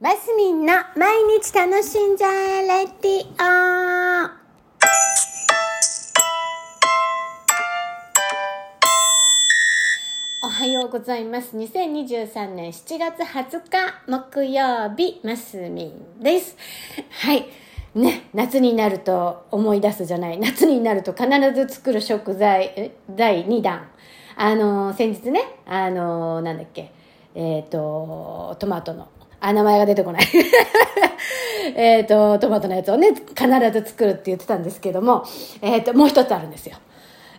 [0.00, 4.30] マスミンの毎日楽しんじゃえレディオ
[10.46, 11.56] おはようございます。
[11.56, 16.56] 2023年7月20日木曜日、マスミンです。
[17.10, 17.46] はい。
[17.96, 20.38] ね、夏になると思い出すじゃない。
[20.38, 23.88] 夏になると必ず作る食材、第2弾。
[24.36, 26.92] あの先日ね、あのなんだっけ、
[27.34, 29.08] えっ、と、トマトの、
[29.40, 30.26] あ、名前が出てこない。
[31.76, 35.24] えっと、トマトのやつをね、必ず作るって言ってたんですけども、
[35.60, 36.76] えっ、と、もう一つあるんですよ。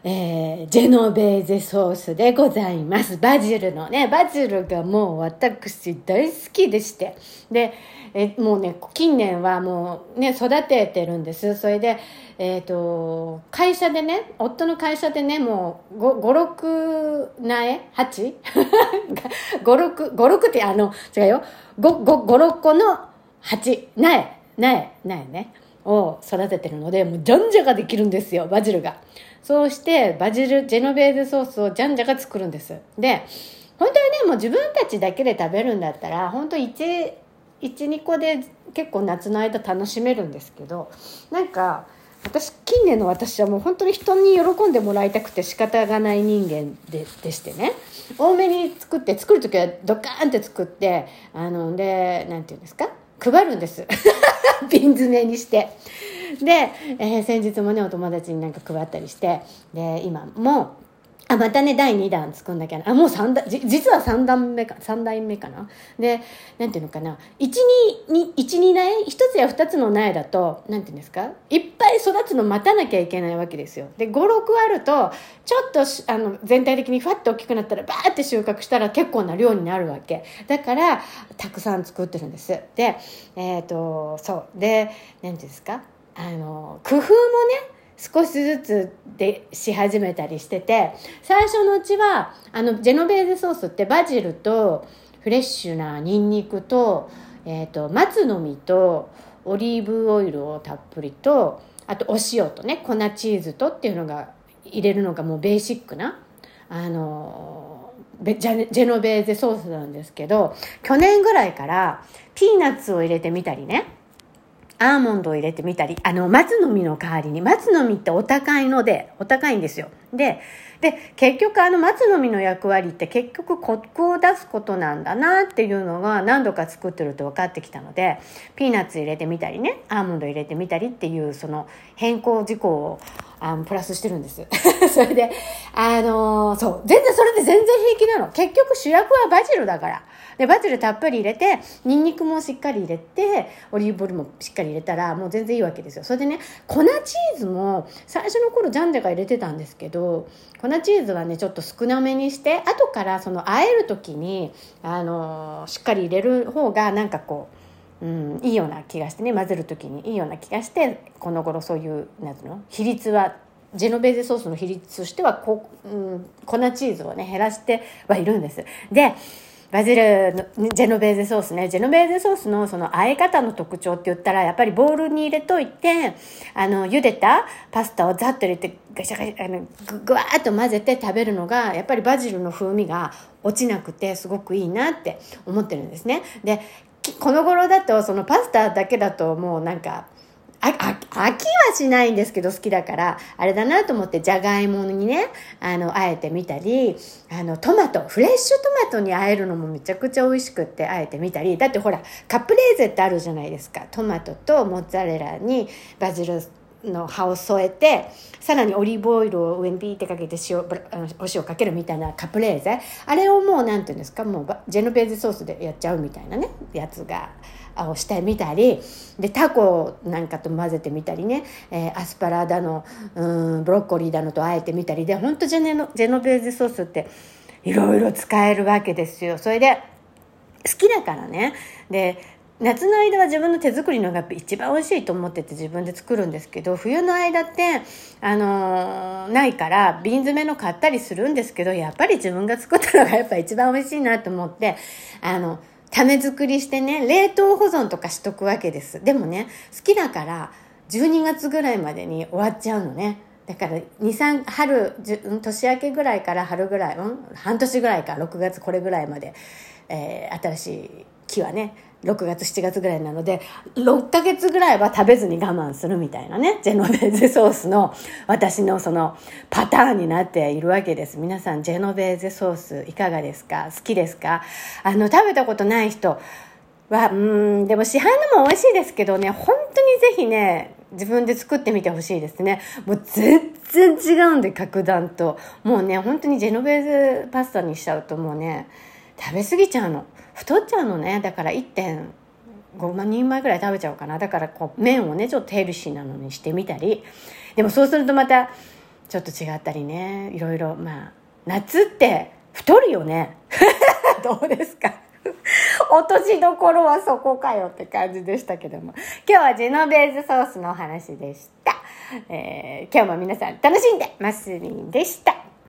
[0.01, 3.17] えージェノベーゼソースでございます。
[3.17, 7.17] バジルのね、バジルがもう私大好きでして。
[7.51, 7.73] で、
[8.13, 11.53] えもうね、近年はもうね、育ててるんです。
[11.55, 11.97] それで、
[12.37, 18.33] えっ、と、会社でね、夫の会社でね、もう5、5 6苗 ?8?
[19.63, 21.43] 5、6、 5、6ってあの、違うよ。
[21.77, 22.99] 5、5、5 6個の
[23.43, 24.25] 8、苗、
[24.57, 25.51] 苗、苗ね。
[25.89, 28.97] を育ててるので、もうじゃんじゃができるんですよ、バジルが。
[29.43, 32.75] そうして、バジル、ジェノベーゼソースをじゃんじゃが作るんです。
[32.97, 33.23] で、
[33.79, 36.73] 本当にね、もう自分たちだけで食べるんだったら、本当1、
[37.61, 38.39] 1、2個で
[38.73, 40.91] 結構夏の間楽しめるんですけど、
[41.31, 41.87] なんか、
[42.25, 47.71] 私、近年の私はもう本当に人に喜んでもらいたくて仕方がない人間ででしてね、
[48.17, 52.89] 多めに作って、作る時はドカーンって作って、あの、で、なんていうんですか？
[53.21, 53.87] 配るんです。
[54.69, 55.69] 瓶詰めにして。
[56.41, 59.41] で、えー先日もね、お友達になんか配ったりして、
[59.73, 60.75] で、今も、
[61.31, 62.89] あ、またね、第2弾作んなきゃな。
[62.89, 65.69] あ、もう3段、じ実は3段目か、3代目かな。
[65.99, 66.19] で、
[66.57, 67.19] なんていうのかな。
[67.39, 67.49] 1、
[68.09, 71.29] 2、1、2苗 ?1 つや2つの苗だと、なんていうんですか？
[71.51, 73.89] いっぱい育つの待たなきゃいけないわけですよ。
[73.97, 74.25] で、5、6
[74.65, 75.11] あると、
[75.45, 75.81] ちょっと、
[76.11, 80.23] あの、全体的にファッと大きくなったら、バーって収穫したら結構な量になるわけ。
[80.47, 80.99] だから、
[81.37, 82.59] たくさん作ってるんです。
[82.75, 82.97] で、
[83.35, 84.59] えっ、と、そう。
[84.59, 85.83] で、なんていうんですか？
[86.15, 87.13] あの、工夫もね、
[87.99, 94.87] 少しずつでし始めたりしてて最初のうちはあのジェノベーゼソースってバジルと
[95.19, 97.11] フレッシュなニンニクと,、
[97.45, 99.09] えー、と松の実と
[99.43, 104.29] オリーブオイルをたっぷりとあとお塩とね粉チーズとっていうのが
[104.63, 106.19] 入れるのがもうベーシックな
[106.69, 113.98] あのベジャジェノベーゼソースなんですけど去年ぐらいからピーナッツを入れてみたりね。
[114.79, 119.89] アーモンドを入れてみたり、あの、松の実の代わりに、松の実ってお高いので、お高いんですよ。
[120.13, 120.39] で、
[120.81, 128.19] で、結局あの松の実の役割って結局コクを出すことなんだなっていうのが何度か作ってると分かってきたので、
[128.55, 132.99] ピーナッツ入れてみたりね、アーモンド入れてみたりっていうその変更事項を
[133.41, 134.45] あのプラスしてるんです。
[134.93, 135.31] それで、
[135.73, 138.31] あのーそう、全然それで全然平気なの。
[138.31, 140.03] 結局主役はバジルだから。
[140.37, 146.05] で、バジルたっぷり入れて、ニンニクもしっかり入れて、オリーブオイルもしっかり入れたら、もう全然いいわけですよ。
[146.05, 149.98] それでね、粉チーズも、最初の頃ジャンジャが入れてたんですけど、
[150.61, 154.51] 粉チーズはね、ちょっと少なめにして、後からその、和える時に、
[154.83, 157.59] あのしっかり入れる方が、なんかこう、
[158.01, 162.61] うん、いいような気がしてね混ぜる時にいいような気がしてこの頃そういうなんていうの？
[162.69, 163.35] 比率は
[163.75, 168.63] ジェノベーゼソースの比率としてはこ、うん、粉チーズをね減らしてはいるんです。
[168.89, 169.15] で
[169.71, 171.69] バジルのジェノベーゼソースね。
[171.69, 176.15] ジェノベーゼソースのその和え方の特徴って言ったらやっぱりボウルに入れといて
[176.55, 183.13] あの茹でたパスタをざっと入れてガシャガシャあのぐぐわーっと混ぜて食べるのがやっぱりバジルの風味が
[183.43, 186.23] 落ちなくてすごくいいなって思ってるんですね。
[186.43, 186.61] で
[187.19, 190.07] この頃だとそのパスタだけだともうなんか
[190.61, 195.27] あ飽きはしないんですけど好きだからあれだなと思ってじゃがいもにね
[195.59, 196.95] あのあえてみたり
[197.31, 203.85] あのトマトフレッシュトマトにあえるのもめちゃくちゃ美味しくってあえてみたりだってほらカプレーゼってあるじゃないですか。
[203.91, 205.67] トマトとモッツァレラに
[205.99, 206.41] バジル
[206.83, 208.09] の葉を添えて
[208.39, 210.65] さらにオリーブオイルを上にビーってかけて塩お
[211.33, 212.79] 塩かけるみたいなカプレーゼ。
[213.05, 217.31] あれをもうなんていうんですかもうジェノベーゼソースでやっちゃうみたいなねやつが
[217.77, 218.79] をしてみたり
[219.19, 227.07] でタコなんかと混ぜてみたりね、えーアスパラだのうんブロッコリーだのとあえてみたりで本当ジェネノジェノベーゼソースって
[227.63, 229.37] いろいろ使えるわけですよ。
[229.37, 229.81] それで
[230.65, 231.53] 好きだからね。
[231.89, 237.81] で夏の間は自分の手作りのが一番美味しいと思ってて自分で作るんですけど冬の間って、
[238.19, 244.75] あのーないから瓶詰めの買ったりするんですけどやっぱり自分が作ったのがやっぱ一番美味しいなと思って
[245.21, 245.59] あの
[245.91, 249.03] 種作りしてね冷凍保存とかしとくわけです。
[249.03, 250.51] でもね好きだから
[250.89, 253.21] 12月ぐらいまでに終わっちゃうのね。
[253.45, 254.95] だから23春
[255.41, 259.33] 年明けぐらいから春ぐらい、うん、半年ぐらいか6月これぐらいまで、
[259.87, 263.41] えー新しい木はね6月7月ぐらいなので
[263.75, 267.93] 6ヶ月ぐらいは食べずに我慢するみたいなねジェノベーゼソースの
[268.25, 269.17] 私のその
[269.49, 271.17] パターンになっているわけです。
[271.17, 273.69] 皆さんジェノベーゼソースいかがですか？
[273.75, 274.43] 好きですか？
[274.83, 276.19] あの食べたことない人
[276.89, 278.05] はうんでも市販
[278.35, 282.61] のも美味しいですけどね本当にぜひね自分で作ってみてほしいですね。
[282.85, 285.37] もう全然違うんで格段と。
[285.63, 288.69] もうね本当にジェノベーゼパスタにしちゃうともうね
[289.19, 290.05] 食べ過ぎちゃうの。
[290.39, 291.19] 太っちゃうのね。
[291.19, 294.17] だから1.5万人前ぐらい食べちゃおうかな。
[294.17, 297.03] だからこう麺をねちょっとヘルシーなのにしてみたり。
[297.55, 298.49] でもそうするとまた
[299.09, 300.31] ちょっと違ったりね。
[300.33, 301.11] いろいろまあ
[301.45, 303.37] 夏って太るよね。
[304.23, 304.93] どうですか？
[305.91, 308.93] 落としどころはそこかよって感じでしたけども。
[309.27, 311.75] 今日はジェノベーゼソースのお話でした、
[312.29, 315.38] えー、今日も皆さん楽しんでますみんでした。